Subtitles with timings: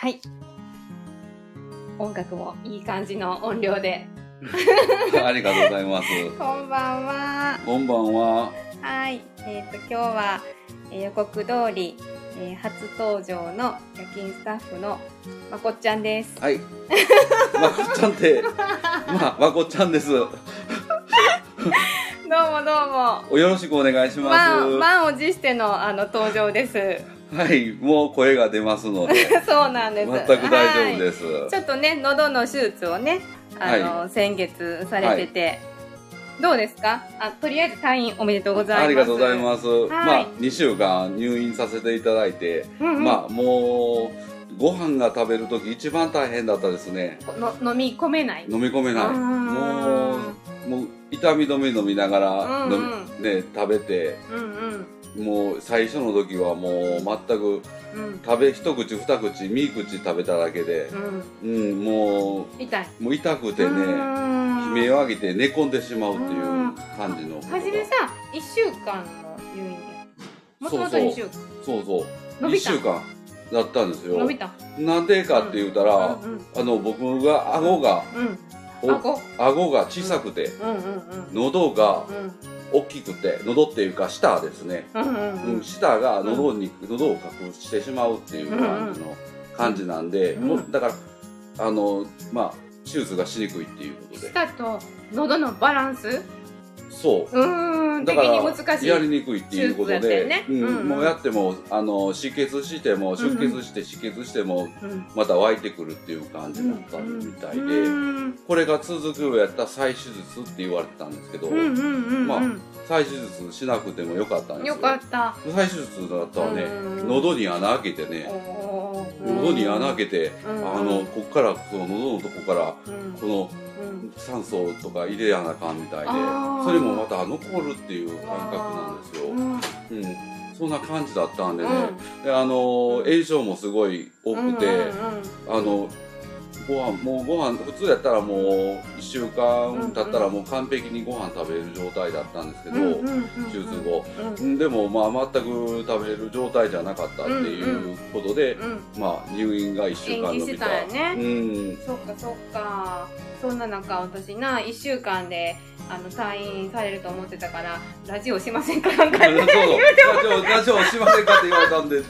[0.00, 0.20] はい。
[1.98, 4.06] 音楽もいい感じの音量で。
[5.24, 6.08] ありがとうございます。
[6.38, 7.58] こんばんは。
[7.66, 8.52] こんばんは。
[8.80, 9.20] はい。
[9.38, 10.40] えっ、と、今日は、
[10.92, 11.96] えー予告通り、
[12.40, 15.00] えー初登場の夜勤スタッフの
[15.50, 16.40] まこっちゃんです。
[16.40, 16.60] はい。
[17.60, 18.44] まこっちゃんって、
[19.08, 20.12] まあ、まこっちゃんです。
[20.14, 20.30] どうも
[22.64, 23.24] どうも。
[23.30, 24.30] およろしくお願いします。
[24.30, 27.17] 満満を持してのあの登場です。
[27.36, 29.14] はい、もう声が出ますので、
[29.46, 30.10] そうなんです。
[30.10, 31.24] 全く大丈夫です。
[31.24, 33.20] はいちょっとね、喉の手術をね、
[33.60, 35.58] あの、先月されてて、
[36.40, 37.02] どうですか？
[37.20, 38.84] あ、とりあえず退院おめでとうございます。
[38.86, 39.66] ありがとうございます。
[39.66, 44.10] いまあ、2週間入院させていただいて、うんうんまあ、も
[44.56, 47.18] う、ご飯が食べるとき一番大変だったですね。
[47.60, 48.46] の飲み込めない？
[48.48, 49.06] 飲み込めない。
[49.06, 50.16] うんも
[50.66, 52.78] う、もう、痛み止め飲みながら、うんうんの
[53.20, 54.86] ね、食べて、うんうん。
[55.18, 57.62] もう、最初の時はもう、全く、
[57.94, 58.20] うん。
[58.24, 60.90] 食べ、一口二口、三口食べただけで、
[61.42, 61.50] うん。
[61.50, 62.86] うん、も痛い。
[63.00, 63.74] う、もう痛くてね、う
[64.24, 67.54] ん悲鳴を上げて寝込んでしまうっていううん感じのことが。
[67.56, 67.90] はじめさ、
[68.34, 69.76] 一週間の入院で。
[70.60, 71.30] もともとそうそう二週間。
[71.64, 72.06] そうそう。
[72.42, 73.02] 伸びた一週間
[73.52, 74.18] だったんですよ。
[74.18, 74.50] 伸びた。
[74.78, 78.38] なんでかって言うたら、うんあの、僕が顎が、うん。
[78.82, 79.20] お顎。
[79.38, 80.82] 顎が小さくて、うんうんうん。
[81.32, 84.86] 喉がうん大きくて、喉っていうか舌ですね。
[84.94, 84.98] う
[85.58, 87.10] ん舌が喉に、喉を
[87.44, 89.16] 隠してしまうっていう感じの
[89.56, 94.28] 感じなんで、うだから、あの、まあ、手術がしにくいっていうことで。
[94.28, 94.78] 舌と
[95.12, 96.22] 喉のバランス
[97.00, 97.38] そう。
[97.38, 98.88] うーん、的だからに難しい。
[98.88, 100.44] やりにくいっていうことで、ね。
[100.48, 100.62] うん。
[100.62, 100.88] うんうん。
[100.88, 103.38] もうやってもあの止血してもうんうん。
[103.38, 105.06] 出血して止血してもうん。
[105.14, 108.38] また湧いてくるっていう感じだったみたいで、うん。
[108.46, 112.26] これが続くようやったら再手術って言われてたんですけど、うんうんうんうん。
[112.26, 112.40] まあ
[112.88, 114.74] 再手術しなくてもよかったんですよ。
[114.74, 115.36] よかった。
[115.54, 117.08] 再手術だったらね、うん。
[117.08, 118.28] 喉に穴開けてね、
[119.24, 120.74] 喉に穴開けて、うん。
[120.74, 123.12] あのこっからその喉のとこからうん。
[123.12, 123.67] このうん
[124.16, 129.30] 酸素とか入れやなあかんみたいでそれもまた残るっていう感覚なんですよ。
[129.30, 129.52] うん。
[129.52, 130.16] うん、
[130.56, 131.70] そんな感じだったんでね、
[132.18, 132.24] うん。
[132.24, 134.90] であのうん炎症もすごい多くて、
[135.48, 135.88] あの
[136.68, 138.38] ご飯もうご飯普通やったらもう
[138.98, 142.76] 1週間経ったらもう完璧にご飯食べれる状態だったんですけど、
[143.50, 144.04] 手術後、
[144.58, 148.80] でもまあ全く食べれる状態じゃなかったっていうことで、うん。
[148.98, 150.46] まあ入院が1週間延びた。
[150.46, 151.22] 延期してたよね。
[151.22, 151.26] う
[151.72, 151.78] ん。
[151.86, 153.08] そっかそっか。
[153.40, 155.56] そんな中私な1週間で
[155.88, 158.90] あの退院されると思ってたからラジオしませんか？
[158.96, 159.18] なんか。
[159.24, 159.46] そうそう。
[159.46, 159.78] ね
[160.48, 162.02] ラジオラジオしませんかって言われたんで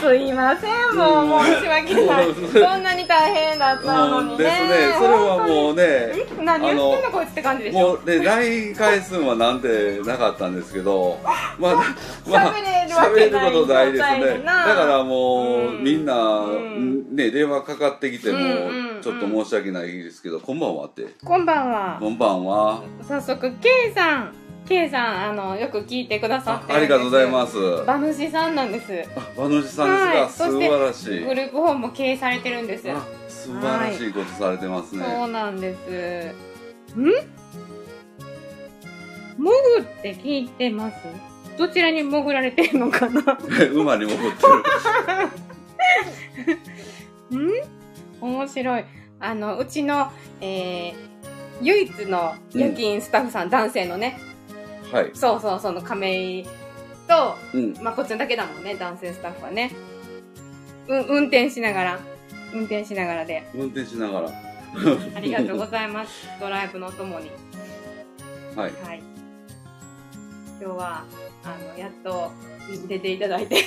[0.00, 2.28] すいませんもう申し訳ない。
[2.28, 4.44] うんそんなに大変だったのにね。
[4.44, 4.94] ですね。
[4.98, 7.78] それはもうねん何言ってんのこいつって感じでしょ？
[7.78, 11.18] もうね、LINE 回数はなんてなかったんですけど、
[11.58, 11.74] まあ、
[12.28, 12.54] まあ、
[12.88, 14.42] 喋れることないですね。
[14.44, 17.16] だからもう、うんみんな、うん。
[17.16, 18.38] ね、電話かかってきても
[19.00, 21.06] ちょっと申し訳ないですけど、こんばんはって。
[21.24, 21.96] こんばんは。
[22.00, 22.80] こんばんは。
[23.08, 24.32] 早速 K さん
[24.68, 27.52] K さんあのよく聞いてくださってありがとうございます。
[27.52, 31.24] す馬主さんなんですあ、馬主さんですが、はい素晴らしい。
[31.24, 35.04] グループホームも経営されてるんですあ、素晴らしいことされてますね。
[35.04, 36.98] そうなんです。
[36.98, 37.04] ん？
[39.38, 40.96] 潜って聞いてます？
[41.56, 43.38] どちらに潜られてるのかな？
[43.72, 44.46] 馬に戻って
[47.30, 47.38] る。
[47.38, 47.52] ん？
[48.20, 48.84] 面白い。
[49.20, 50.10] あの、うちの、
[50.40, 50.94] えー、
[51.62, 54.18] 唯一の夜勤スタッフさん、男性のね、
[54.92, 55.10] はい。
[55.14, 56.44] そうそう、その亀井
[57.08, 57.74] と、うん。
[57.82, 59.72] まあ、こっちのだけだもんね、男性スタッフはね。
[60.88, 62.00] うん、運転しながら、
[62.52, 63.48] 運転しながらで。
[63.54, 64.30] 運転しながら。
[65.16, 66.26] ありがとうございます。
[66.40, 67.30] ドライブのお供に。
[68.54, 68.72] はい。
[68.84, 69.02] はい。
[70.60, 71.04] 今日は、
[71.44, 72.30] あの、やっと
[72.88, 73.64] 出ていただいて。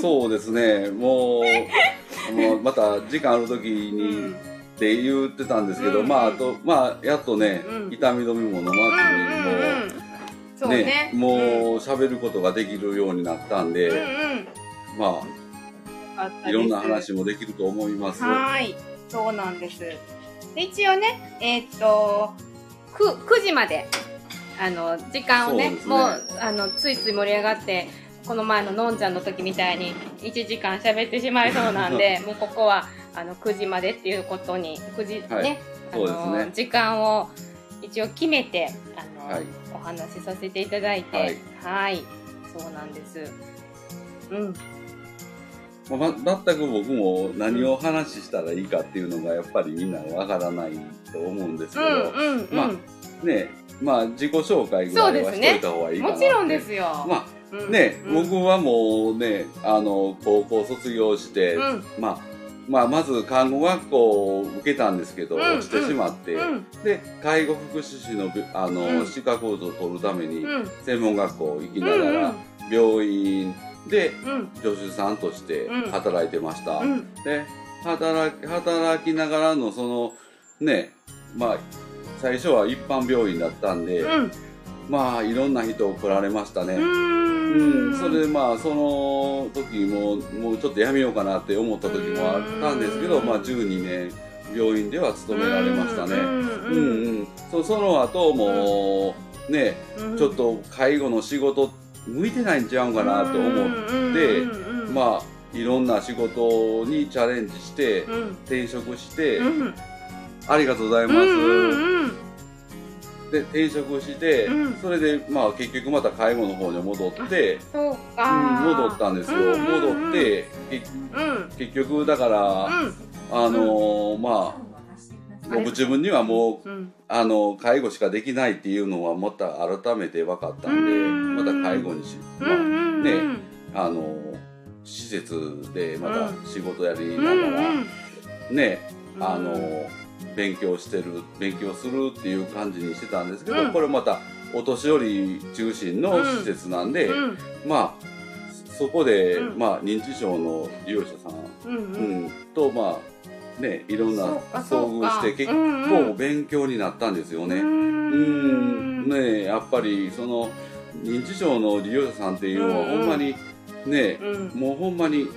[0.00, 4.36] そうですね、もう、もうまた時間ある時うにん。
[4.76, 10.05] って言ってたんですけど、うんまあ、あと、まあ、やっとね、うん痛み止めも飲まずに、うんうんうん。
[10.56, 11.10] そうもう、ね。
[11.12, 11.36] もう
[11.76, 14.48] 喋ることができるようになったんで、うんうん。
[14.98, 15.22] ま
[16.16, 18.22] あ、いろんな話もできると思います。
[18.22, 18.74] はーい。
[19.08, 19.80] そうなんです。
[19.80, 22.32] で一応ね、えーっと、
[22.94, 23.86] く、9時まで、
[24.58, 27.88] あの、時間をね、ねもう、あの、ついつい盛り上がって、
[28.26, 35.58] この前ののんちゃんの時みたいに1時間喋ってしまいそうなんで、 もうここは、あの、9時までっていうことに、9時ね、はい
[35.92, 37.30] あそうですねの、時間を
[37.80, 39.04] 一応決めて、あ
[39.74, 42.04] お話しさせていただいて、はいはい。
[42.56, 43.32] そうなんです。
[44.30, 44.54] うん。
[45.88, 50.72] まあ、ま全く僕も何を話したらいいかっていうのがやっぱりみんなわからない
[51.12, 52.56] と思うんですけど、うんうんうん。
[52.56, 53.50] まあね、
[53.80, 56.84] まあ自己紹介ぐらいはしといた方がいいかなもちろんですよ。
[57.08, 62.20] まうんあね、うん僕はもうね、あの、高校卒業して、うんまあ、
[62.68, 66.66] まあ、まず看護学校を受けたんですけど、うん落ちてしまって、うん。
[66.82, 69.06] で介護福祉士のびあの、うん。
[69.06, 70.70] 資格を取るためにうん。
[70.84, 72.34] 専門学校行きながら、
[72.70, 73.54] 病院
[73.88, 74.50] でうん。
[74.56, 75.90] 助手さんとしてうん。
[75.90, 77.14] 働いてました、うん。
[77.24, 77.44] で
[77.84, 80.12] 働き働きながらのその
[80.60, 80.92] ね
[81.36, 81.58] まあ
[82.18, 84.32] 最初は一般病院だったんで、うん
[84.88, 87.90] まあいろんな人来られましたね、ううん。
[87.94, 93.26] ん、それでまあその時ももうちょっとやめようかなって思った時もあったんですけど、うん。
[93.26, 94.12] まあ12年
[94.54, 96.14] 病院では勤められましたね。
[96.14, 99.14] うんうんうん、そその後も
[99.48, 100.18] ね、うん。
[100.18, 101.70] ちょっと介護の仕事
[102.06, 108.28] 向いてないんちゃうんかなと思って、うんまあいろんな仕事にチャレンジしてうん。
[108.44, 109.74] 転職して、うん。
[110.48, 111.95] ありがとうございます。
[113.30, 114.74] で転職して、うん。
[114.76, 119.94] それでまあ結局また介護の方に戻って、そううんか戻ったんですよ、うんうんうん。
[119.94, 120.44] 戻って
[121.58, 122.94] 結局だから、うん。
[123.32, 124.66] あのーまあ
[125.48, 126.92] もう自分にはもううん。
[127.08, 129.48] あの介護しかできないっていうのはまた
[129.80, 131.36] 改めて分かったんで、うん。
[131.36, 133.38] また介護にし、まあね
[133.74, 134.36] あのー
[134.84, 137.60] 施設でまた仕事やりながら、
[138.52, 138.78] ね
[139.16, 139.22] うん。
[139.24, 140.05] あのー
[140.36, 143.72] 勉強してる勉強するっていう感じにしてたんですけど、うん。
[143.72, 144.20] これまた
[144.54, 147.38] お年寄り中心の施設なんで、うん。
[147.66, 148.06] まあ
[148.78, 149.58] そこで、うん。
[149.58, 151.32] まあ、認知症の利用者さん、
[151.64, 152.98] うんううんん、とま
[153.58, 157.56] あねいろんな遭遇して結構ん勉強になったんですよね。
[157.56, 159.06] ううん。
[159.06, 159.08] ん。
[159.08, 160.50] ねやっぱりその
[161.02, 163.34] 認知症の利用者さんっていうのはほんまに
[163.86, 164.60] ね、うん。
[164.60, 165.28] もうほんまに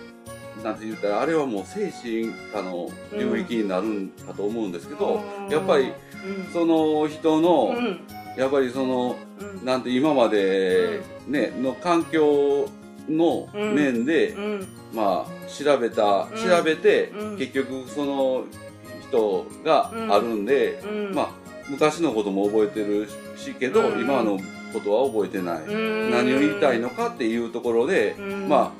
[0.63, 5.93] なんて言ったらあれはもう精神科の領域になるんかと思うんですけど、やっぱり
[6.25, 6.51] うん。
[6.51, 8.01] その人の、うん。
[8.37, 9.65] やっぱりそのうん。
[9.65, 12.67] なんて今までね、の環境
[13.07, 14.67] の面で、うん。
[14.93, 16.35] まあ調べた、うん。
[16.35, 17.37] 調べて、うん。
[17.37, 18.43] 結局その
[19.07, 21.15] 人があるんで、うん。
[21.15, 21.29] まあ
[21.69, 23.07] 昔のことも覚えてる
[23.37, 24.01] しけど、うん。
[24.01, 24.39] 今の
[24.73, 25.71] ことは覚えてない、う
[26.07, 26.11] ん。
[26.11, 28.49] 何を言いたいのかっていうところで、うん。
[28.49, 28.73] ま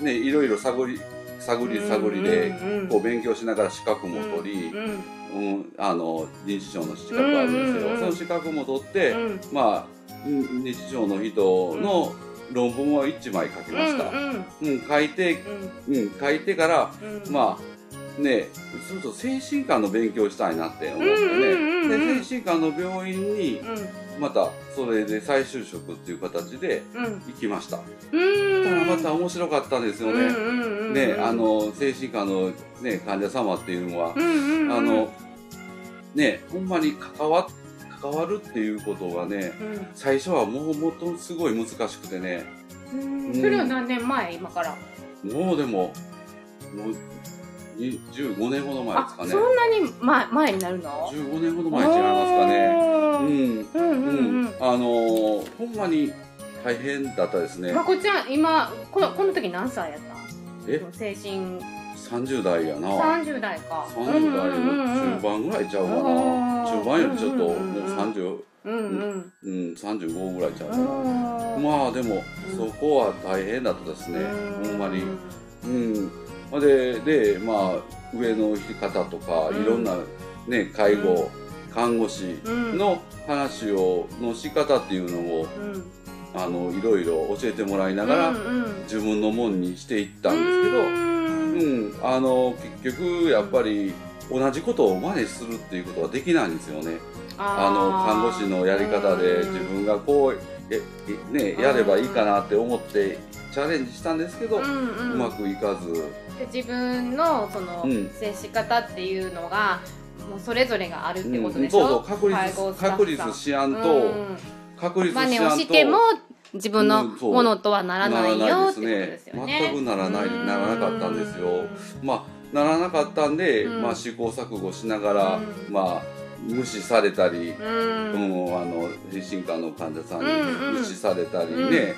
[0.00, 1.00] あねいろいろ探り
[1.38, 5.04] 探り探りで、うんこう勉強しながら資格も取り、うん
[5.34, 5.72] うん。
[5.76, 9.40] あの認知症の資格あるんですけど、その資格も取って、うん。
[9.52, 9.86] まあ
[10.26, 12.12] うん認知症の人の
[12.52, 14.08] 論文を1枚書きました。
[14.08, 14.46] うん。
[14.62, 15.42] うん、書いて、
[15.86, 15.94] うん。
[15.94, 17.32] うん、書いてから、うん。
[17.32, 17.77] まあ
[18.18, 22.18] ねそうすると精神科の勉強したいなって思ってね、うんうんうんうん。
[22.18, 24.20] で精神科の病院にうん。
[24.20, 27.04] またそれで再就職っていう形でうん。
[27.04, 27.78] 行きました。
[27.78, 28.64] うん。
[28.64, 30.14] たらまた面白かったんですよね。
[30.14, 32.50] うんうんうんねあの精神科の、
[32.80, 34.72] ね、患者様っていうのは、うんうんうん。
[34.72, 35.12] あの
[36.14, 37.46] ねほんまに関わ
[38.00, 39.52] 関わるっていうことがね
[39.94, 42.44] 最初はもうもっとすごい難しくてね。
[42.92, 43.34] うん。
[43.34, 44.34] それは何年前？
[44.34, 44.76] 今から。
[45.22, 45.92] もうでも
[46.74, 46.96] もうに
[47.78, 49.30] 15年ほど前ですあかね。
[49.30, 52.66] そんなに前前になるの？15年ほど前違いますかね。
[52.74, 53.26] うん。
[53.26, 54.40] うんうんうん。
[54.40, 54.46] うん。
[54.60, 56.12] あのーほんまに
[56.64, 57.72] 大変だったですね。
[57.72, 60.14] まこちゃん今このこの時何歳やった？
[60.70, 60.84] え？
[60.92, 61.60] 精神。
[61.96, 62.88] 30代やな。
[62.88, 63.86] 30代か。
[63.94, 65.98] 30代の中盤ぐらいちゃうかな。
[66.00, 68.74] うん中盤よりちょっともううんうんうん30うん。
[68.74, 70.84] うんうん35ぐらいちゃうかうな
[71.56, 71.62] ん。
[71.62, 72.22] まあでも
[72.56, 74.20] そこは大変だったですね。
[74.68, 75.02] ほんまに。
[75.64, 76.10] うん
[76.60, 79.62] ででまあ上の方とかうん。
[79.62, 79.96] いろんな
[80.46, 81.30] ね介護
[81.74, 82.78] 看護師うん。
[82.78, 85.46] の話をの仕方っていうのをう
[85.78, 85.84] ん。
[86.34, 88.32] あのいろいろ教えてもらいながら
[88.84, 91.94] 自分のもんにしていったんですけどうん。
[92.02, 93.92] あの結局やっぱり
[94.30, 96.98] 同じことを真似するっていうことはできないんですよね。
[97.38, 100.38] あの看護師のやり方で自分がこう
[100.70, 100.80] え
[101.32, 103.18] えねやればいいかなって思って
[103.58, 105.10] チャレンジしたんですけど、ううん。
[105.12, 105.92] うんまくいかず、
[106.38, 108.08] で自分のそのうん。
[108.10, 109.80] 接し方っていうのが
[110.30, 112.04] もうそれぞれがあるってことうんでしょ、そうそう。
[112.04, 113.26] 確介護スタッ立確フさん。
[113.28, 114.38] 立しやんと、うん
[114.80, 115.30] 確立しやんと。
[115.30, 115.98] 真似をしても
[116.54, 119.58] 自分のものとはならないよってことすですよね。
[119.74, 121.64] 全くならないうんならなかったんですよ。
[122.02, 123.82] まあならなかったんで、うん。
[123.82, 125.72] まあ、試行錯誤しながら、うん。
[125.72, 127.66] まあ無視されたり、うう
[128.18, 130.26] んんあの精神科の患者さんに
[130.78, 131.94] 無視されたりうんね、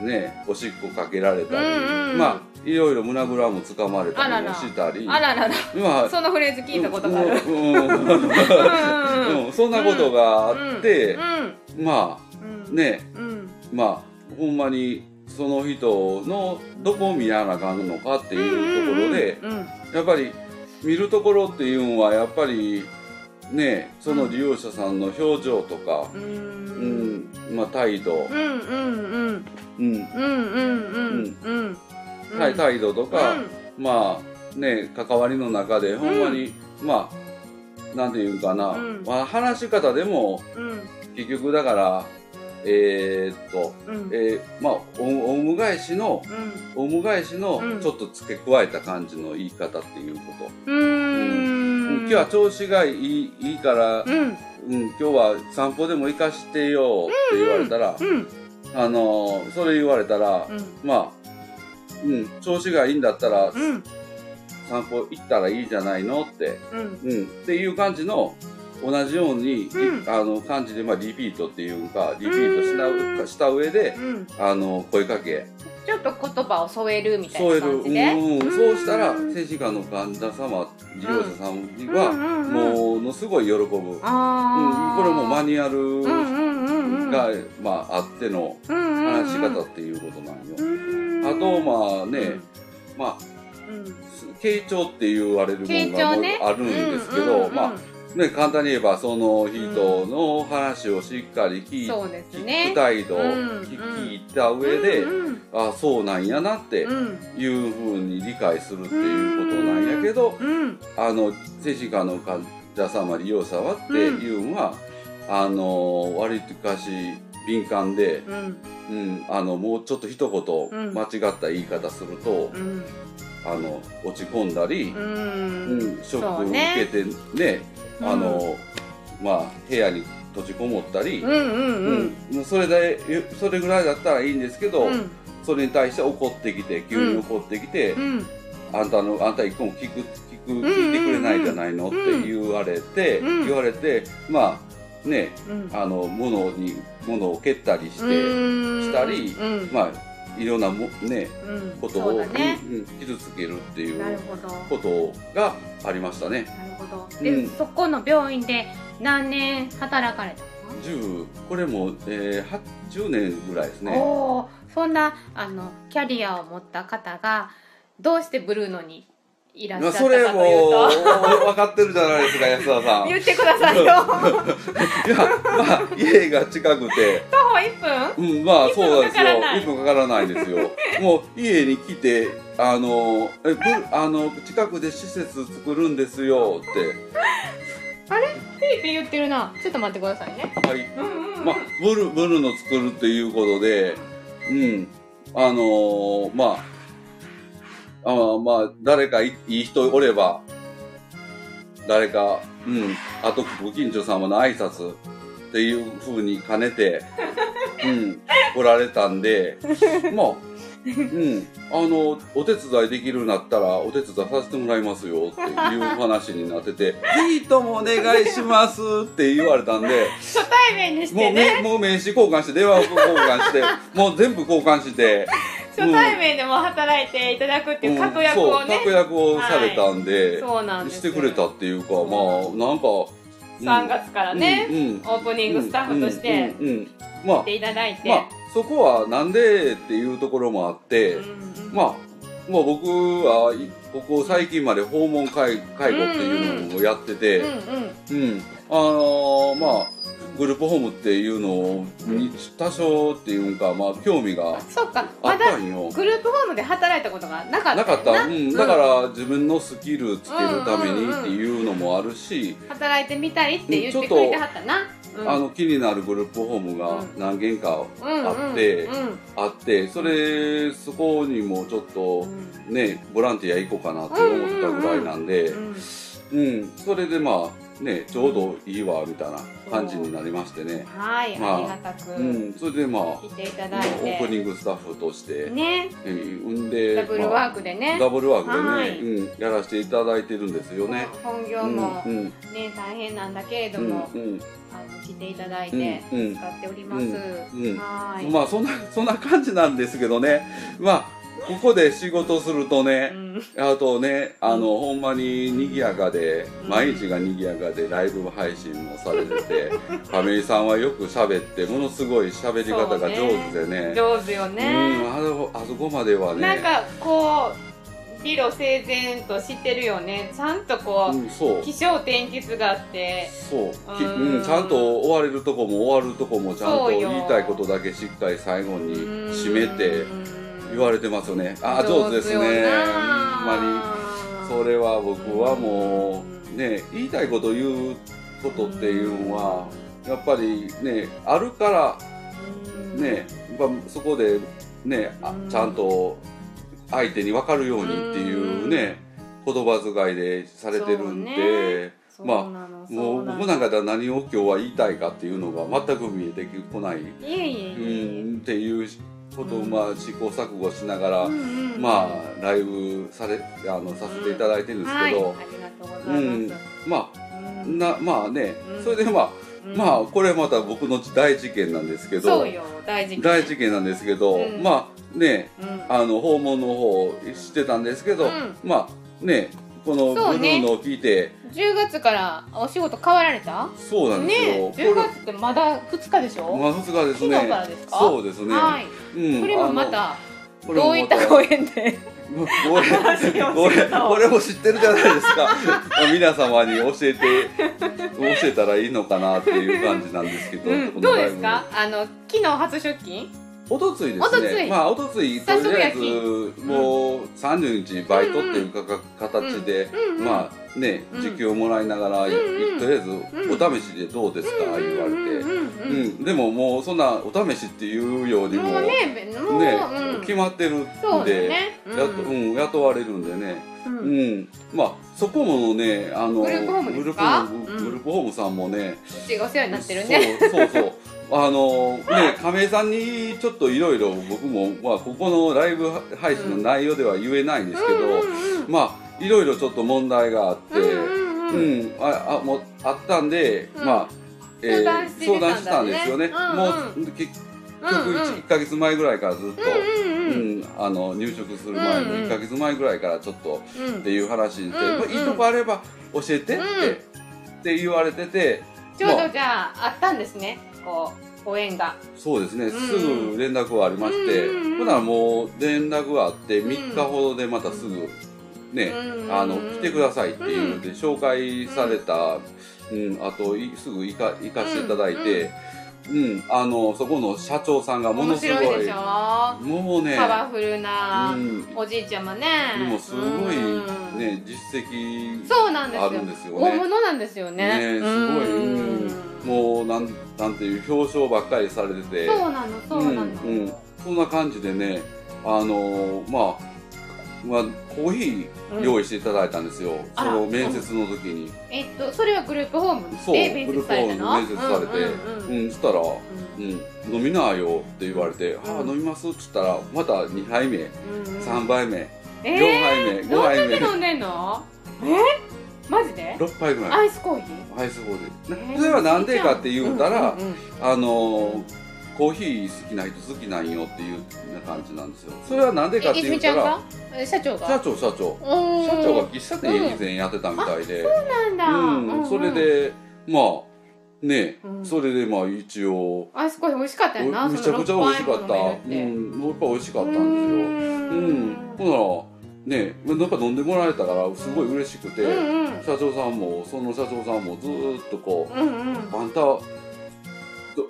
[0.00, 0.06] うん。
[0.06, 5.54] ねおしっこかけられたり、うんうんまあいろいろ胸ぐらもつかまれたりもしたりあららら。
[5.76, 7.30] まあそのフレーズ聞いたことがある。
[7.30, 7.34] う
[9.50, 11.18] んそんなことがあって、
[11.78, 12.64] まうん。
[12.70, 13.50] あねうん。
[13.72, 14.02] まあ
[14.38, 19.38] ほんまにその人のどこを見やなあかんのかっていうところで、
[19.94, 20.32] やっぱり
[20.82, 22.84] 見るところっていうのはやっぱり
[23.52, 26.54] ねその利用者さんの表情とか、うん。
[27.50, 29.46] うんまあ、態度、うんうんうん。
[29.78, 29.84] うん。
[29.84, 31.76] うんうんうんうん
[32.38, 33.36] 態態度とか、
[33.78, 39.02] まあね関わりの中でほんまに、まあなんていうんかな、うん。
[39.06, 40.80] まあ、話し方でもうん。
[41.14, 42.04] 結局だから
[42.66, 44.10] えーっと、うん。
[44.12, 46.22] えーまあおおむ返しの
[46.76, 46.84] うん。
[46.84, 47.80] おむ返しのうん。
[47.80, 51.53] ちょっと付け加えた感じの言い方っていうこと、うーん
[52.04, 54.36] 今日は調子がいいいいから、うん。
[54.66, 58.26] うん、今日は散歩でも行かしてよって言われたら、うん。
[58.74, 60.64] あのーそれ言われたら、うん。
[60.82, 61.10] まあ、
[62.04, 63.82] うん、調子がいいんだったら、うん。
[64.68, 67.10] 散歩行ったらいいじゃないのって、うん。
[67.10, 68.34] うん、っていう感じの
[68.90, 70.08] 同じように、うん。
[70.08, 74.26] あの感じで、まあ、リピートっていうかリピートした,、うんした上でうん。
[74.38, 75.46] あの声かけ。
[75.86, 78.12] ちょっと言葉を添えるみたいな感じで。
[78.12, 78.52] うん、うん。
[78.52, 84.02] そうしたら精神科の患者様利用者さんには、ものすごい喜ぶ、うん、これ
[85.10, 87.28] もマニュアルが、
[87.62, 90.54] まあ、あっての話し方っていうことなんよ。
[90.58, 92.34] うんあとまあね、
[92.98, 93.16] まあ
[93.68, 93.84] うん。
[94.40, 103.60] 傾聴って言われるも傾のがあるんですけど、まあね、簡単に言えばその人の話をしっかり聞うです聞ねく態度をうん。
[103.62, 105.42] 聞いた上で、うんうん。
[105.52, 107.18] あそうなんやなってうん。
[107.36, 114.74] いうふうに理解するっていうことなんやけど、うんあの精神科の患者様利用者はっていうのは、
[115.28, 116.90] あの割とかし
[117.48, 118.56] 敏感で、うん。
[118.90, 120.94] うん、あのもうちょっと一言うん。
[120.94, 122.84] 間違った言い方すると、うん
[123.46, 127.62] あの落ち込んだり、ううんんショックを受けてね
[128.00, 128.56] あの
[129.22, 130.02] まあ部屋に
[130.34, 131.24] 閉じこもったり、
[132.44, 132.98] それで
[133.38, 135.10] それぐらいだったらいいんですけど、うん。
[135.44, 138.26] それに対して怒ってきて急に怒ってきて、うん。
[138.72, 140.02] あんたのあんた一個も聞く聞
[140.46, 141.88] く聞いてくれないじゃないの？
[141.88, 143.46] って言われて、うん。
[143.46, 144.58] 言われてま
[145.04, 145.70] あねうん。
[145.72, 148.08] あの物に物を蹴ったりして、う
[148.80, 148.82] ん。
[148.84, 149.68] したりうん。
[149.70, 151.78] まあいろんなもねうん。
[151.80, 152.58] ことを、そうだね。
[152.64, 154.48] うんうん傷つけるっていうなるほど。
[154.68, 156.42] ことがありましたね。
[156.42, 157.22] なるほど。
[157.22, 157.48] でうん。
[157.56, 158.66] そこの病院で
[159.00, 160.48] 何年働かれたの
[160.82, 162.60] ？10これも、えー、
[162.90, 163.92] 10年ぐらいですね。
[163.96, 167.50] おおそんなあのキャリアを持った方が
[168.00, 169.06] どうしてブルーノに
[169.56, 173.06] いらっしゃったかまあそれもというと分かってるじゃないですか安田さん。
[173.06, 177.22] い言ってくださいよやまあ家が近くて。
[177.30, 178.38] 徒歩1分？
[178.38, 179.24] うん、まあそうですよ。
[179.24, 180.70] 1 1分かからないですよ。
[181.00, 183.60] もう家に来て、あの、え、ぶ
[183.92, 187.14] あの、近くで施設作るんですよって。
[188.64, 190.80] ピーピー言ってるなちょっと待ってくださいねはい。
[190.96, 193.96] うんうんうんまあ、ブル、ブルの作るっていうことで、
[194.50, 194.88] うん。
[195.34, 196.73] あのーまあ、
[198.04, 200.42] あーまあ、誰かいいい人おれば、
[201.86, 202.96] 誰か、うん。
[203.22, 204.96] あと、ご近所様の挨拶っ
[205.52, 207.02] ていう風に兼ねて、
[207.84, 208.20] うん、
[208.54, 209.58] 来られたんで、
[210.14, 210.34] まあ、
[210.86, 216.98] うん、あの、お手伝いできるんだったら、お手伝いさせてもらいますよっていう話になってて、ぜ
[217.40, 223.62] ひともお願いしますって言われたんで、初対面にしもうてねめもう名刺交換して、電話交換して、
[223.94, 225.26] もう全部交換して、
[225.76, 228.78] 初対面でも働いていただくっていう確約をね。
[228.78, 232.88] 確約をされたんで、そうなんですしてくれたっていうか、まあ、なんか、
[233.60, 233.68] うん。
[233.68, 234.66] 3月からね、
[235.04, 241.18] オープニングスタッフとして来ていただいて、あ、まあ、そこはなんでっていうところもあって、
[241.72, 241.86] まあ、
[242.48, 247.44] まあ僕はいここ最近まで訪問介介護っていうのをやってて、う
[248.14, 248.42] ん。
[248.70, 249.90] あのーまあ、
[250.36, 255.08] グループホームっていうのに多少っていうか、まあ、興味がそっか。
[255.22, 255.90] あったんよ。
[255.94, 257.74] グループホームで働いたことがなかった。
[257.76, 264.78] なかった、ようん、だから自分のスキルつけるためにっていうのもあるし、働いてみたいって言ってくれてはったな、
[265.16, 265.30] うん。
[265.30, 272.26] あの気になるグループホームが何軒かうんあってうんあってそれそこにもちょっと
[272.68, 272.74] うん。
[272.74, 275.76] ねボランティア行こうかなって思ってたぐらいなんで、うん。
[276.32, 279.38] うん、それでまあねちょうどいいわみたいな
[279.70, 285.88] 感じになりましてね、はい、まあありがたくうん、それでまあ来ていたオだいて、ープニングスタッフとして、ね。
[286.04, 289.00] えーんでダブルワークでね、まあダブルワークでね、はい。
[289.00, 291.08] うん、やらせていただいてるんですよね。
[291.22, 292.24] 本業うんもうん。
[292.24, 292.32] ね、
[292.76, 294.40] 大変なんだけれどうんも、うん。
[294.72, 296.36] あの来ていただいうんてうん。
[296.36, 297.76] 使っております、うん。
[297.78, 300.46] はい、まあそんなそんな感じなんですけどね。
[300.78, 303.42] まあここで仕事するとね、うん。
[303.58, 309.70] あとねあの、ほんまに賑やかでうん毎日が賑やかでライブ配信もされてて
[310.10, 313.92] 亀井さんはよく喋ってものすごい喋り方が上手でね。
[313.94, 314.64] 上手ようんね、
[315.14, 316.40] あのあそこまではね。
[316.40, 317.74] なんかこう
[318.24, 320.32] 理路整然としてるよね。
[320.34, 321.62] ちゃんとこう、うん、そう。
[321.62, 323.28] 起承転結があって。
[323.50, 323.96] そう。
[323.98, 324.36] きうん。
[324.38, 328.94] うん、ちゃんと終われるとこも終わるとこもちゃんと言いたいことだけしっかり最後に
[329.30, 330.23] 締めてうん
[330.74, 331.54] 言われてますよね。
[331.62, 332.36] あ上手ですね。
[332.36, 333.94] ほんまに。
[334.48, 337.96] それは僕はもうね言いたいこと言う
[338.42, 339.68] ことっていうのは
[340.06, 341.98] やっぱりねあるから
[342.96, 343.26] ね
[343.58, 344.38] やっぱそこで
[344.84, 346.18] ねあちゃんと
[346.90, 348.98] 相手に分かるようにっていうね
[349.46, 352.44] 言葉遣いでされてるんで、まあ
[352.90, 356.96] もう僕なんかでは何を今日は言いたいかっていうのが全く見えてこない。
[356.96, 358.88] うんっていう
[359.34, 361.28] ことをまあ試行錯誤しながら、
[361.78, 365.34] まあライブされあのさせていただいてるんですけど、う
[365.80, 366.52] ござい
[366.86, 367.24] まあ
[367.66, 368.84] なまあね、うん。
[368.84, 369.30] それでまあ、
[369.66, 369.76] うん。
[369.76, 373.22] まあこれまた僕の大事件なんですけどそうよ大事件。
[373.22, 374.62] 大事件なんですけど、うん。
[374.62, 375.82] まあねうん。
[375.88, 378.56] あの訪問の方してたんですけど、うん。
[378.62, 379.50] まあね
[379.84, 381.32] このブルーのを聞いて。
[381.52, 383.68] 10月からお仕事変わられた？
[383.76, 387.34] そうなんですよ、ねえ10月ってまだ2日でしょ、まあ2日ですね。
[387.36, 387.98] 昨日からですか？
[387.98, 388.86] そうですね、はい、
[389.16, 389.40] うん。
[389.40, 390.16] それもまた
[390.66, 391.98] どういったご縁で？
[392.34, 395.56] これも知ってるじゃないですか。
[396.12, 401.64] 皆様に教えて教えたらいいのかなっていう感じなんですけど、うん、こどうですか？
[401.72, 403.28] あの昨日初出勤？
[403.70, 404.66] おとついですね。
[404.68, 405.98] まあおとついとりあえず
[406.62, 411.22] もう30日バイトっていうか、か形で、うんうんまあねうん。
[411.22, 419.78] 時給をもらいながら、いうんうんとりあえずお試しでどうですか、言われて、うんでももうそんなお試しっていうようねもう、ね
[420.16, 420.84] うん、決まってるん
[421.24, 422.52] で、ね、うん。
[422.54, 424.40] 雇われるんでね、ううん。
[424.40, 430.38] んまあそこもねあのグループホームグループホームうんグループホームさんもね、うちがお世話になってるね。
[430.40, 430.92] そうそうそう
[431.30, 435.90] あのね亀井さんにちょっといろいろ僕も、まあ、ここのライブ
[436.20, 443.84] 配信の内容では言えないんですけど、うんまあいろいろちょっと問題があって、うんああもうあったんで、うん。
[443.84, 444.08] まあ、
[444.60, 445.64] え相談して相談たんだね。
[445.64, 448.22] したんですよね、もう結局うんうん。
[448.22, 452.24] 1, ヶ月前ぐらいからずっと、うんあの入職する前のうんうん。
[452.24, 453.94] 1ヶ月前ぐらいからちょっとうん。
[453.94, 455.80] っていう話で、まあいいとこあれば
[456.12, 456.62] 教えてって,、うん。
[456.62, 456.66] っ
[457.62, 458.62] て言われてて
[458.98, 461.94] ちょうどじゃああったんですねこうご縁が。
[462.16, 462.70] そうですね、ん。
[462.70, 468.08] すぐ連絡がありまして、うんほんならもう連絡があって3日ほどでまたすぐ
[468.72, 472.38] ね、うんあの来てくださいっていうので紹介された、
[472.92, 473.18] うん。
[473.22, 475.50] あといすぐ行か行かせていただいて、
[476.10, 478.92] うんあのそこの社長さんがも面のすごい白い
[479.62, 481.66] もうねパワフルなうん。
[481.74, 482.46] おじいちゃまね。
[482.78, 483.20] でもすご
[483.50, 484.18] いうん。
[484.18, 486.06] ね実績そうなんですよ。
[486.06, 486.76] あるんですよ大ね。
[486.76, 488.00] 物なんですよね。
[488.00, 489.46] ねすごい、うん。
[489.46, 492.26] もうなんなんていう表彰ばっかりされてて。
[492.26, 493.28] そうなのそうなの、うん
[493.60, 495.02] うん、そんな感じでね
[495.44, 496.74] あのーまあ
[497.46, 497.62] まあ、
[497.94, 500.32] コーヒー用意していただいたんですよ、あら。
[500.32, 503.32] その面接の時に、えっとそれはグループホーム？
[503.32, 505.48] で面接されたのグループホームで面接されて。
[505.48, 506.64] うんうんうんうん、そしたら、うん。
[506.64, 506.80] うん
[507.12, 511.24] 「飲みなよ」って言われて「ああうん飲みます」っつったらまた2杯目うんうん。
[511.42, 512.08] 3杯目、
[512.44, 514.62] え4杯目ー、5どん杯目飲んでんの？
[515.04, 515.06] え？
[515.88, 516.92] マジで？6杯ぐらい。
[516.92, 517.80] アイスコーヒー？
[517.80, 520.34] アイスボールで、えーそれはなんでかって言うたら、
[520.80, 521.62] あのー
[522.16, 524.20] コーヒー好きな人好きなんよっていう
[524.64, 525.32] 感じなんですよ。
[525.48, 526.80] それはなんでかって言ったら
[527.26, 527.66] 社長が？
[527.66, 528.14] 社長社長。
[528.14, 532.92] 社長が喫茶店以前やってたみたいで、そうなんだ、うん、それで
[533.26, 533.62] まあ
[534.24, 534.86] ね、うん。
[534.86, 536.28] それでまあ一応。
[536.34, 538.44] アイスコーヒー美味しかったよなおめちゃくちゃ美味しかった。
[538.44, 538.50] うん。
[538.52, 540.24] やっぱ美味しかったんですよ。
[540.24, 541.56] ううんん。
[541.76, 542.33] ほなら
[542.66, 545.84] ねなんか飲んでもらえたからすごい嬉しくて、うんうん。
[545.84, 549.60] 社長さんもその社長さんもずーっとこううんうん「あんたど